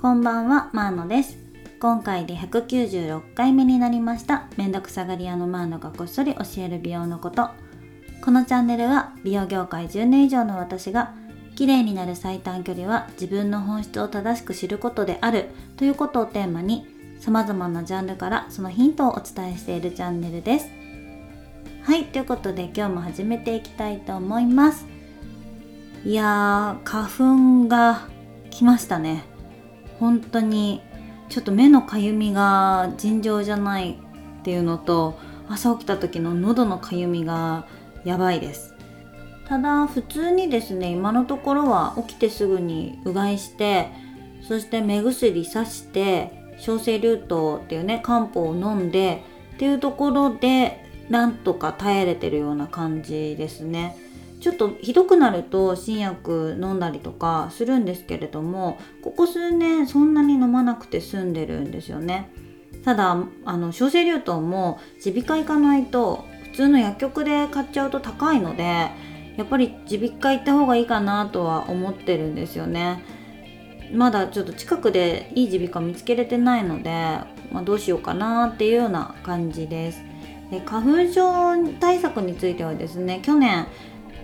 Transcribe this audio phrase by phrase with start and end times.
[0.00, 1.36] こんばんは、マーノです。
[1.78, 7.50] 今回で196回目になりました、めんどくさがり屋のマーノがこっそり教える美容のこと。
[8.24, 11.12] このチャンネルは美容業界10年以上の私が、
[11.54, 16.86] 綺麗になる最短距離は自分の本質を正しく知ることであるということをテーマに、
[17.20, 20.70] 様々なジャンルからそのヒントをお伝えしているチャンネルです。
[21.82, 24.86] はい、ということで今日も始めていきたいと思います。
[26.06, 28.08] いやー、花粉が
[28.48, 29.28] 来ましたね。
[30.00, 30.82] 本当に
[31.28, 35.18] ちょっと目のかゆみが尋常じゃないっていうのと
[35.48, 37.66] 朝起きた時の喉のかゆみが
[38.04, 38.74] やばいです。
[39.46, 43.88] ただ普通にですね今のところは起きてすぐにうがいして
[44.46, 53.96] そして目薬さして小生竜頭っていうね漢方を飲んでっていうところでなんとか耐えれてるような感じですね。
[54.40, 62.30] ちょっとひどくなると新薬飲んだりとかするんですけれどもここ数年そんなに飲まなくて済んでるんですよね。
[62.84, 68.62] ただあの小生竜頭も耳鼻科行かないと普通の薬局で買っちゃうと高いので
[69.36, 73.04] やっぱり耳鼻科行った方がいいかなとは思ってるんですよね。
[73.92, 76.90] まだちょっと近くでいい耳鼻科見つけれてないので、
[77.52, 80.02] まあ、どうしようかなっていうような感じです。
[80.50, 83.66] で花粉症対策についてはですね去年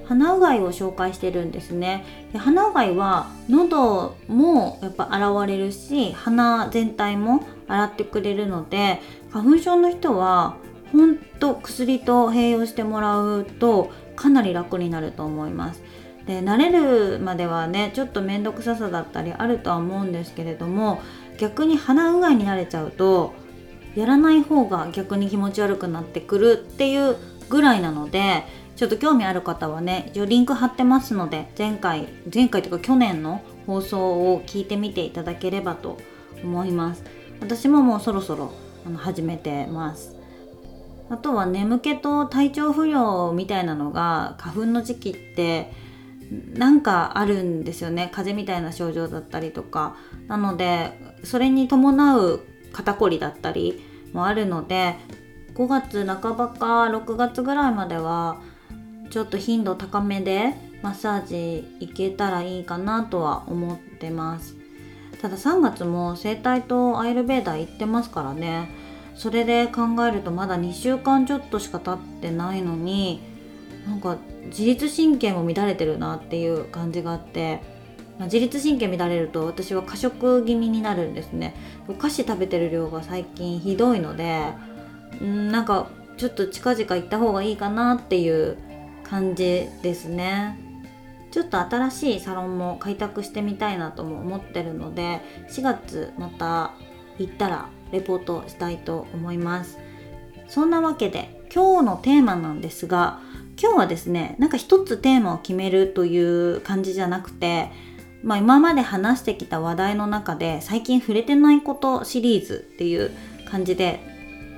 [0.08, 2.04] 鼻うがいを紹介してるんですね。
[2.32, 9.00] で鼻うがいは喉もやっぱ洗われるし鼻全体も洗ってくれるので
[9.32, 10.56] 花粉症の人は
[10.92, 15.82] ほんと薬と併用してもらうとかなり楽になると思います。
[16.27, 21.00] で慣れるまではねちょっと面倒くささだったりあるとは思うんですけれども
[21.38, 23.34] 逆に鼻うがいに慣れちゃうと
[23.94, 27.16] やらない方が逆に気持ち悪くなってくるっていう
[27.48, 28.44] ぐらいなので
[28.77, 35.98] ちょっと興味ある方はね一応リンク貼ってますので前回前回というか去年の放送を聞いてみていただければと
[36.44, 37.02] 思います。
[37.41, 38.52] 私ももうそろそろ
[38.86, 40.14] あの始めてます。
[41.08, 45.72] あとは眠気と体調不良みたいなのが花粉の時期って
[46.55, 48.11] なんかあるんですよね。
[48.12, 49.96] 風邪みたいな症状だったりとか。
[50.28, 52.40] なのでそれに伴う
[52.72, 54.96] 肩こりだったりもあるので
[55.55, 58.40] 5月半ばか6月ぐらいまでは
[59.11, 64.56] ちょっと頻度高めでマッサージ行けたらいいかなとは思ってます。
[65.20, 68.68] ただ3月も整体とアイルベーダー行ってますからね。
[69.14, 73.22] それで考えるとまだ2週間ちょっとしか経ってないのに
[73.86, 77.62] なんか自律神経も乱れてるなっていう感じがあって
[78.18, 81.55] ま自律神経乱れると私は過食気味になるんですね。
[81.89, 84.52] お菓子食べてる量が最近ひどいので
[85.22, 88.58] んなんかちょっと近々行った方がいいかなっていう
[89.08, 90.58] 感じですね。
[91.30, 96.72] ちょっと新しいサロンも開拓してみたいなとも思ってるので4月また
[97.18, 99.78] 行ったらレポートしたいと思います。
[100.48, 103.20] そんなわけで今日のテーマなんですが
[103.61, 107.70] 今日はですねなんか一つテーマを決めるという感じじゃなくて
[108.22, 113.11] まあ今まで話してきた話題の中で最近触れてないことシリーズっていう
[113.50, 114.00] 感じで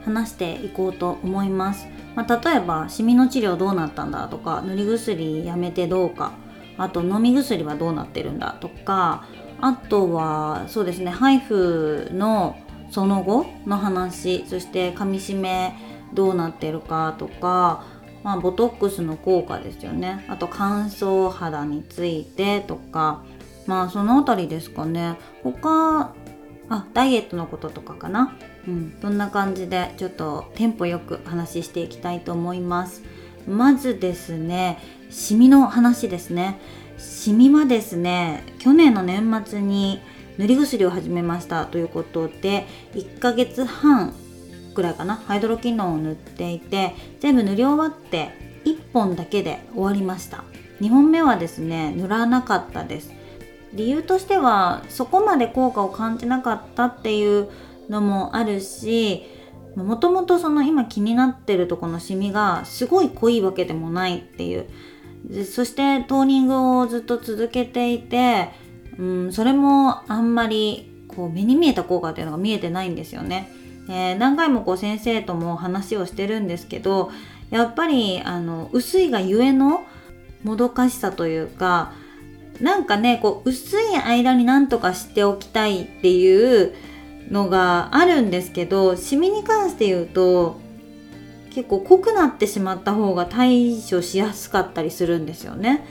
[0.05, 1.87] 話していこうと思います。
[2.19, 6.33] まあ、例えばシミの治療どうなったんだとか塗り薬やめてどうか
[6.77, 9.25] あと飲み薬はどうなってるんだとか
[9.61, 12.59] あとはそうですねハイフの
[12.91, 15.77] その後の話そして噛みしめ
[16.13, 17.85] どうなってるかとか、
[18.25, 20.25] まあ、ボトックスの効果ですよね。
[20.29, 23.23] あと乾燥肌についてとか
[23.67, 25.19] まあその辺りですかね。
[25.45, 26.15] 他
[26.71, 28.37] あダイエットのこととかかな。
[28.69, 33.03] うんそんな感じでちょっとテンポよく話していきたいと思います。
[33.49, 34.79] まずですね
[35.11, 36.61] シミの話ですね。
[36.99, 40.01] シミはですね去年の年末に
[40.37, 44.13] 塗り薬を始めましたということで1ヶ月半
[44.75, 48.31] くらいかなハイドロキノンを塗っていて全部塗り終わって
[48.65, 50.45] 1本だけで終わりました。
[50.81, 53.13] 2本目はですね塗らなかったです。
[53.73, 57.49] 理由としてはそこまで効果を感じなかったっていう
[57.89, 59.25] のもあるし
[59.77, 64.67] もともとその今気になってるとこのシミがすごい濃いわけでもないっていう
[65.45, 68.51] そしてトーニングをずっと続けていて、
[68.99, 73.51] うん、それもあんまりこう目に見えた効果っていうのが見えてないんですよね。
[73.89, 77.11] えー、何回もこう先生とも話をしてるんですけど
[77.51, 79.85] やっぱりあの薄いがゆえの
[80.45, 81.93] もどかしさというか
[82.61, 86.75] なんかねこう薄い間になんとかしておきたいっていう
[87.31, 90.61] のがあるんですけどシミに関して言うと
[91.51, 95.85] 結構濃くなってしまった方が対処しやすかったりするんですよね。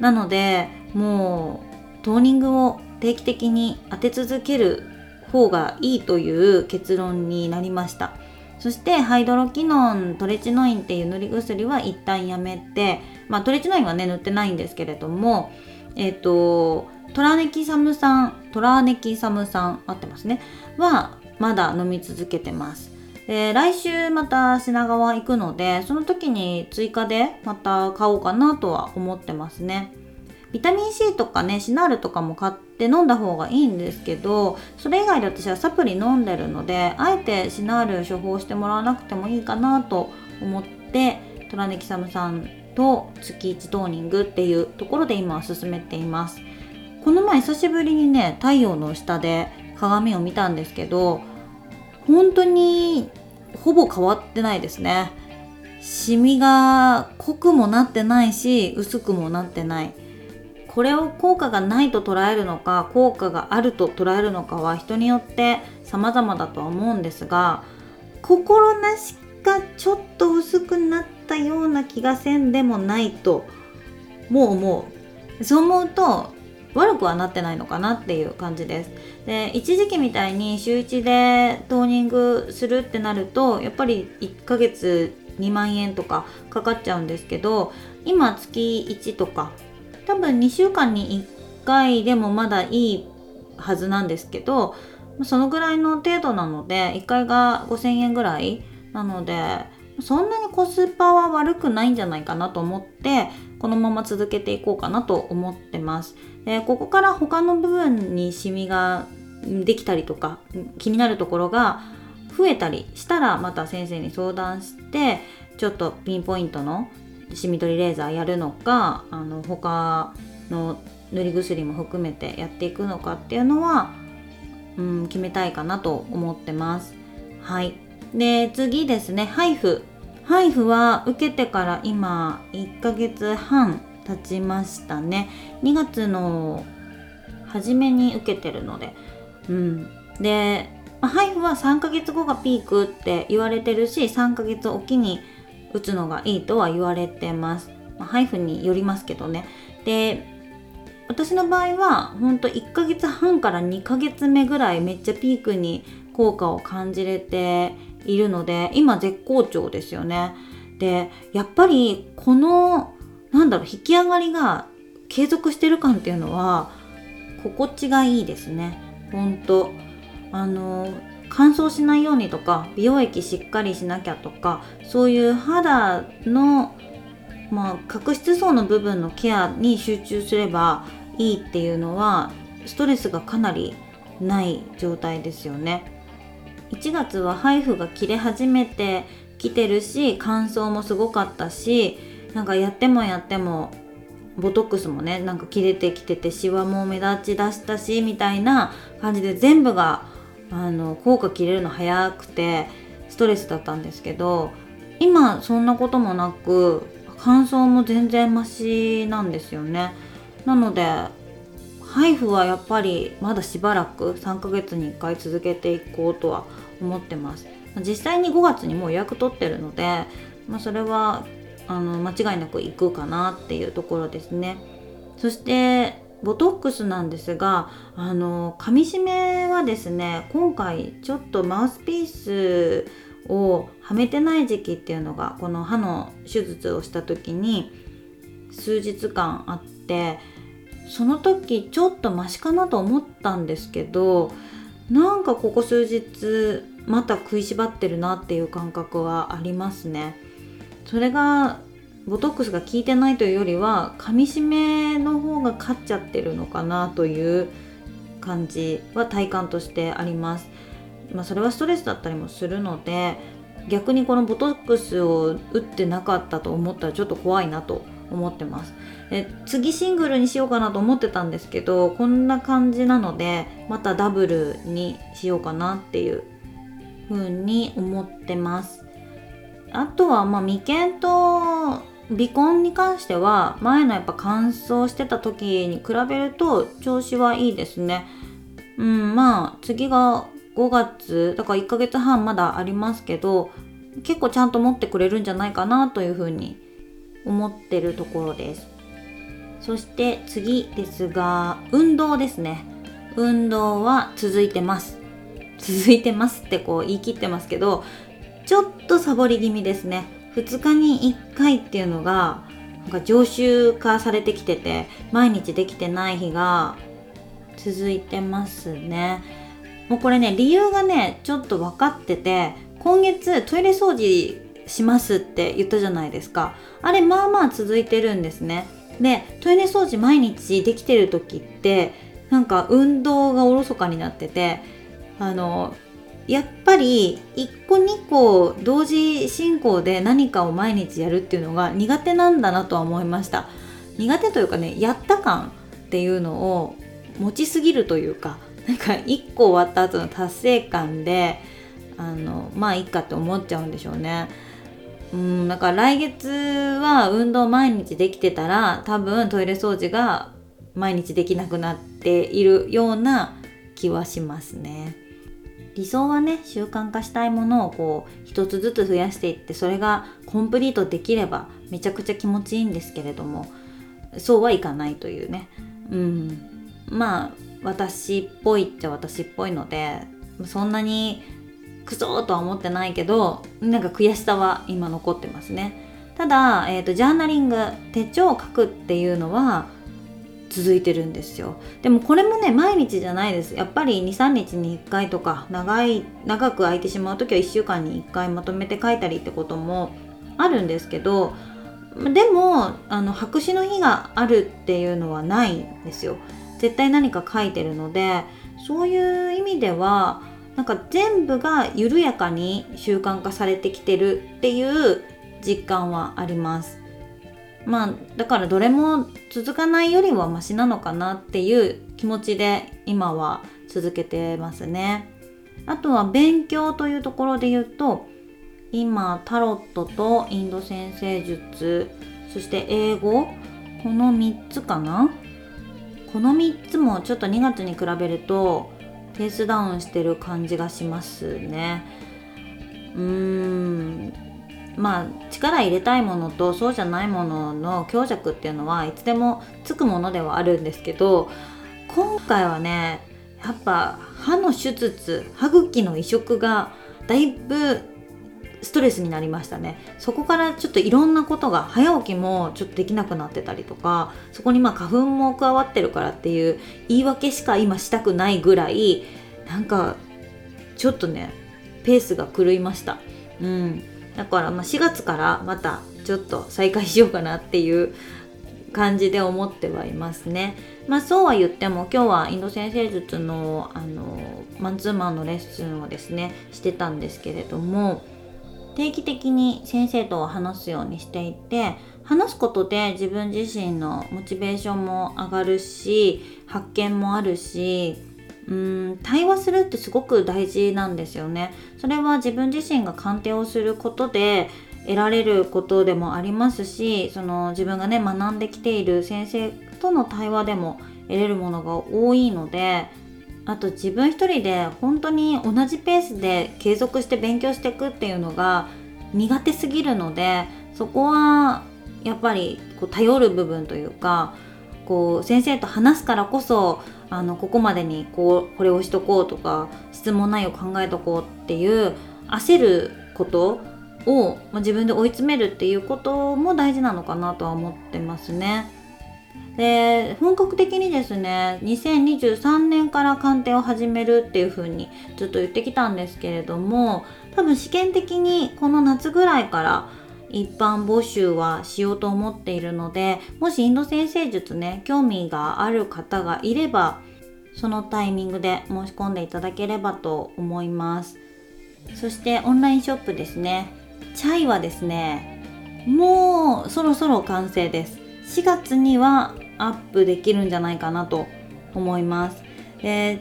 [0.00, 1.64] なのでも
[2.00, 4.82] うトーニングを定期的に当て続ける
[5.30, 8.12] 方がいいという結論になりました。
[8.58, 15.52] そしてハイドロキノントレチノインっていう塗り薬は一旦やめてまあトレチノインはね塗ってないんですけれども
[15.96, 20.42] えっ、ー、とトラネキサム酸トラネキサム酸合ってますね。
[20.76, 22.90] はまだ飲み続けてます。
[23.28, 29.94] で来週また品川行くのでその時に追加でまた買おうかなとは思ってますね。
[30.52, 41.18] ビタミン C とかねシナールとかも買って飲んだ方がいいんですけどそれ以外で私はサプリ飲んでるのであえてシナール処方してもらわなくてもいいかなと思って
[41.50, 46.40] トラネキサムさんと月1トーニングっていうところで今は進めています。
[47.04, 51.20] この前久しぶりにね太陽の下で鏡を見たんですけど
[52.06, 53.10] 本当に
[53.62, 55.12] ほぼ変わってないですね。
[55.80, 59.92] シミが濃くもなってないし薄くもなってない。
[60.66, 67.62] これを効果がないと捉えるのか効果があると捉えるのかは人によって様々だとは思うんですが
[68.22, 69.14] 心なし
[69.44, 73.44] かちょっと薄くなったような気がせんでもないと
[74.30, 74.86] もう思
[75.40, 75.44] う。
[75.44, 76.33] そう思うと
[76.74, 78.90] 悪くはなってないのかなっていう感じです。
[79.26, 87.72] で一時期みたいに週1でトーニングするってなるとやっぱり1ヶ月2万円とかかかっちゃうんですけど
[88.04, 89.52] 今月1とか
[90.06, 91.26] 多分2週間に
[91.62, 93.08] 1回でもまだいい
[93.56, 94.74] はずなんですけど
[95.22, 98.62] そのぐらいの程度なので1回が5000円ぐらい
[98.92, 99.64] なので
[100.00, 103.28] そんなにコスパは悪くないんじゃないかなと思って
[103.64, 109.06] このまま続けていこうかなと思ってますでここから他の部分にシミが
[109.42, 110.38] できたりとか
[110.76, 111.80] 気になるところが
[112.36, 115.20] 増えたりしたらまた先生に相談して
[115.56, 116.90] ちょっとピンポイントの
[117.32, 120.12] シミ取りレーザーやるのかあの他
[120.50, 120.78] の
[121.10, 123.94] 塗り薬も含めてやっていくのかっていうのは、
[124.76, 126.94] うん、決めたいかなと思ってます。
[127.40, 127.78] はい。
[128.14, 129.46] で、次ですね、ハ
[130.24, 130.28] イフ。
[130.28, 135.30] ハイフは受けてから今1ヶ月半経ちましたね。
[135.62, 136.64] 2月の
[137.46, 138.94] 初めに受けてるので。
[139.48, 139.88] うん。
[140.20, 145.20] で、ハイフは3ヶ月後がピークって言われてるし、3ヶ月おきに
[145.72, 147.70] 打つのがいいとは言われてます。
[147.98, 149.46] まあ、ハイフによりますけどね。
[149.84, 150.34] で、
[151.08, 155.84] 私の場合はほんと1ヶ月半から2ヶ月目ぐらいめっちゃピークに
[156.14, 157.74] 効果を感じれて
[158.04, 160.34] いるので今絶好調ですよね。
[160.78, 162.94] でやっぱりこの
[163.32, 164.66] なんだろう引き上がりが
[165.08, 166.70] 継続してる感っていうのは
[167.42, 168.78] 心地がいいですね。
[169.12, 169.70] ほんと
[170.32, 170.92] あの
[171.28, 176.74] 乾燥しないようにとか美容液しっかりしなきゃとかそういう肌の、
[177.50, 180.86] まあ、角質層の部分のケアに集中すれば
[181.18, 182.32] いいっていうのは
[182.66, 183.74] ストレスがかなり
[184.20, 185.93] ない状態ですよね。
[186.70, 189.04] 1月はハイフが切れ始めて
[189.38, 191.98] きてるし乾燥もすごかったし
[192.34, 193.70] なんかやってもやっても
[194.36, 200.02] ボトックスもねなんか切れてきててシワも目立ちだしたしみたいな感じで全部が
[200.50, 202.68] あの効果切れるの早くて
[203.08, 204.52] ストレスだったんですけど
[204.98, 206.86] 今そんなこともなく
[207.18, 209.92] 乾燥も全然マシなんですよね。
[210.44, 210.82] なので
[211.80, 216.44] ハイフはやっぱりまだしばらく3ヶ月に1回続けていこうとは
[216.84, 217.46] 思ってます。
[217.80, 220.04] 実際に5月にもう予約取ってるので、
[220.48, 221.24] まあ、それは
[221.66, 224.56] あの間違いなく行くかなっていうところですね。
[225.16, 232.86] そしてボトックスなんですがあの噛み締めはですね今回ちょっとマウスピース
[233.28, 237.70] をはめてない時期っていうのがこの歯の手術をした時に
[238.50, 240.18] 数日間あって
[240.88, 244.32] その時ちょっとマシかなと思ったんですけど
[244.90, 250.16] なんかここ数日また食いしばってるなっていう感覚はありますね。
[250.86, 251.60] それが
[252.06, 257.48] ボトックスが効いてないというよりは噛みしめの方が勝っちゃってるのかなという
[258.20, 260.48] 感じは体感としてあります。
[261.12, 263.18] まあ、それはストレスだったりもするので
[263.68, 268.74] 逆にこのボトックスを打ってなかったと思ったらちょっと怖いなと思ってます
[269.10, 276.22] で次シングルにしようかなと思ってたんですけどこんな感じなのでまたダブルにしようかなっていう
[277.08, 278.84] 風に思ってます
[279.72, 288.06] あとはまあ眉間と鼻根に関しては前のやっぱ乾燥してた時に比べると調子はいいですね。
[288.76, 293.50] うん、まあ次が5月だから1ヶ月半まだありますけど
[294.02, 296.58] 結構ちゃんと持ってくれるんじゃないかなというふうに
[297.24, 298.66] 思ってるところです。
[299.60, 302.66] そして次ですが運動ですね。
[303.16, 304.98] 運動は続いてます
[305.66, 307.84] 続いてますってこう言い切ってますけど
[308.46, 310.04] ちょっとサボり気味ですね。
[310.36, 312.44] 2日に1回っていうのが
[312.82, 316.76] なんか常習化されてきてて毎日できてない日が
[317.56, 319.22] 続いてますね。
[319.88, 326.54] もうこれね理由がねちょっと分かってて今月トイレ掃除しますって言ったじゃないですか。
[326.82, 328.66] あれまあまあ続いてるんですね。
[329.00, 331.92] でトイレ掃除毎日できてる時って
[332.30, 334.60] なんか運動がおろそかになってて
[335.18, 335.74] あの
[336.26, 343.48] やっぱり1個2個同時進行で何かを毎日やるっていうのが苦手なんだなとは思いました
[343.98, 345.52] 苦手というかねやった感
[345.86, 346.76] っていうのを
[347.18, 351.38] 持ちすぎるというかなんか1個終わった後の達成感で
[351.98, 354.28] あのまあいいかって思っちゃうんでしょうね
[355.12, 360.32] うんだから来月は運動毎日できてたら多分トイレ掃除が
[360.74, 363.36] 毎日できなくなっているような
[363.76, 365.03] 気はしますね。
[365.74, 373.46] 理想はね習慣化したいものをこう一つずつ増やしていってそれがコンプリートできればめちゃくちゃ気持ちいいんですけれども
[374.18, 375.48] そうはいかないというね。
[375.90, 376.38] うん。
[376.88, 377.30] まあ
[377.64, 380.02] 私っぽいっちゃ私っぽいので
[380.44, 381.22] そんなに
[381.84, 385.82] クソとは思ってないけどなんか悔しさは今残ってますね。
[386.16, 387.56] ただ、えーとジャーナリング
[387.92, 389.66] 手帳を書くっていうのは
[390.54, 391.56] 続いてるんですよ。
[391.82, 393.54] でもこれもね毎日じゃないです。
[393.54, 399.90] やっぱり23日に1回とか長い長く空いてしまう時は1週間に1回まとめて書いたりってことも
[400.36, 401.34] あるんですけど
[402.12, 406.18] でもあの白紙の日があるっていうのはないんですよ。
[406.58, 408.24] 絶対何か書いてるので
[408.66, 410.22] そういう意味では
[410.54, 415.02] なんか全部が緩やかに習慣化されてきてるっていう
[415.44, 416.83] 実感はあります。
[417.66, 425.10] まあだからどれも続かないよりはマシなのかなっていう気持ちで今は続けてますね。
[425.66, 428.06] あとは勉強というところで言うと
[428.70, 431.90] 今タロットとインド先生術
[432.32, 433.28] そして英語
[433.82, 435.10] この3つかな？
[436.12, 438.70] この3つもちょっと2月に比べると
[439.14, 441.82] ペースダウンしてる感じがしますね。
[442.94, 444.12] うーん
[444.76, 451.30] まあ力入れたいものとそうじゃないものの強弱っていうのはいつでもつくものではあるんですけど
[451.88, 453.00] 今回はね
[453.44, 456.72] やっぱ歯の手術歯茎の移植が
[457.06, 457.82] だいぶ
[458.62, 459.78] ストレスになりましたね。
[459.98, 469.04] そこからちょっといろんなことが早起きもちょっとできなくなってたりとかそこにまあ花粉も加わってるからっていう言い訳しか今したくないぐらい
[469.46, 469.96] なんか
[470.78, 471.30] ちょっとね
[471.84, 472.98] ペースが狂いました。
[473.40, 473.82] うん。
[474.16, 477.94] だからまあ4月からまたちょっと再開しようかなっていう
[478.72, 480.56] 感じで思ってはいますね。
[480.88, 488.02] まあそうは言っても今日はインド先生術のあのマンツーマンのレッスンをですねしてたんですけれども
[488.76, 497.96] 定期的に先生と話すようにしていて話すことで自分自身のモチベーションも上がるし発見もあるし
[498.48, 501.52] うん対話するってすごく大事なんですよね。
[501.78, 504.50] それは自分自身が鑑定をすることで
[504.84, 512.86] 得られることでもありますしその自分がね学んできている先生との対話でも得れるものが多いので
[513.46, 518.68] あと自分一人で本当に同じペースで継続して勉強していくっていうのが
[519.12, 521.62] 苦手すぎるのでそこは
[522.02, 524.34] やっぱりこう頼る部分というか
[524.86, 531.94] こう先生と話すからこそあのここまでにこうこれをしとこうとか質問内容考えとこうっていう
[532.28, 533.60] 焦ること
[534.06, 538.70] を、ま、自分で追い詰めるっていうことも大事なのかなとは思ってますね。
[539.56, 547.04] で本格的にですね2023年から鑑定を始めるっていう風にずっと言ってきたんですけれども
[547.36, 549.88] 多分試験的にこの夏ぐらいから
[550.34, 556.98] 一般募集はしようと思っているのでもしインド先生術ね興味がある方がいれば
[557.54, 561.18] そのタイミングで申し込んでいただければと思います。
[561.94, 563.72] そしてオンラインショップですね。
[564.16, 565.40] チャイはですね
[565.86, 568.00] もうそろそろ完成です。
[568.40, 571.28] 4月にはアップできるんじゃないかなと
[571.74, 572.42] 思います。
[572.82, 573.20] で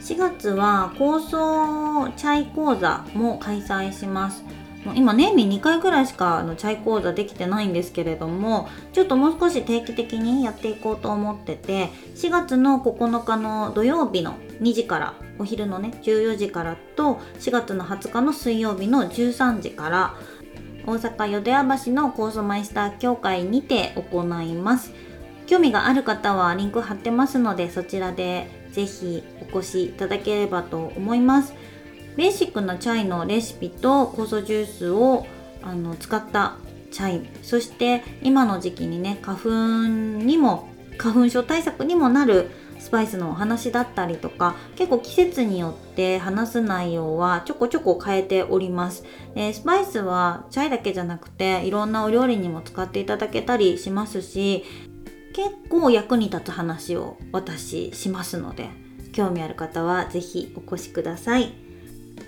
[0.00, 4.44] 4月は構想チャイ講座も開催します。
[4.92, 20.14] 今年に2回ぐらいしかあのチャイ講座できてないんですけれどもちょっともう少し定期的にやっていこうと思ってて4月の9日の土曜日の2時からお昼のね14時からと4月の20日の水曜日の13時から
[20.86, 24.92] 大阪淀屋橋のコースマイスター協会にて行います。
[25.46, 29.22] 興味がある方はリンク貼ってますのでそちらでぜひ
[29.54, 31.54] お越しいただければと思います。
[32.16, 35.26] ベーシックなチャイのレシピと酵素ジュースを
[35.62, 36.56] あの使った
[36.90, 39.50] チャイそして今の時期にね花粉
[40.24, 49.04] にも花粉症対策にもなるスパイスのお話だったりとか結構季節によって話す内容はちょこちょこ変えております、
[49.34, 54.64] えスパイスはチャイだけじゃなくていろんなお料理にも使っていただけたりしますし
[55.34, 58.68] 結構役に立つ話を私しますので
[59.12, 61.63] 興味ある方は是非お越しください。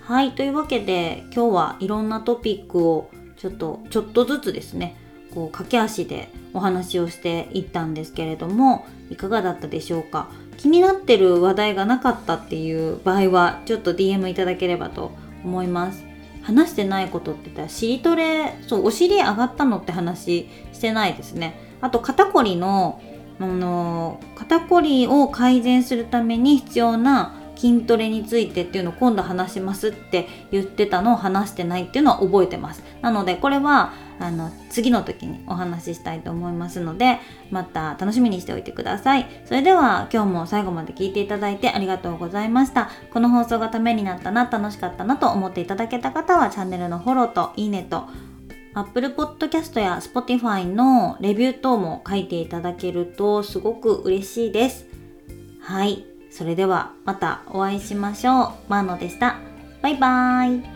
[0.00, 4.97] はいというわけで今日はいろんなトピックをちょっとちょっとずつですね
[5.35, 10.28] こう駆け足でお話をしていったんですけれどもいかがだったでしょうか？
[10.57, 15.12] 気になってる話題がなかったっていう場合はちょっと DM いただければと
[15.45, 16.05] 思います。
[16.43, 21.59] 話してないことって言ったら尻トレそうお尻上がったのって話してないですね。
[21.81, 23.02] あと肩こりの
[23.38, 37.18] あの肩こりを改善するために必要な筋トレについてっていうのを今度話しますって言ってたのを話してないっていうのは覚えてますなのでこれはあの次の時にお話ししたいと思いますので
[37.50, 48.04] また楽しみにしておいてくださいそれでは今日も最後まで聞いていただいてありがとうございましたこの放送がためになったな楽しかったなと思っていただけた方はチャンネルのフォローといいねと
[48.76, 54.86] Apple Podcast や Spotify のレビュー等も書いていただけるとすごく嬉しいです。
[55.62, 56.15] はい。
[56.37, 58.52] それではまたお会いしましょう。
[58.69, 59.37] マーノでした。
[59.81, 60.75] バイバーイ。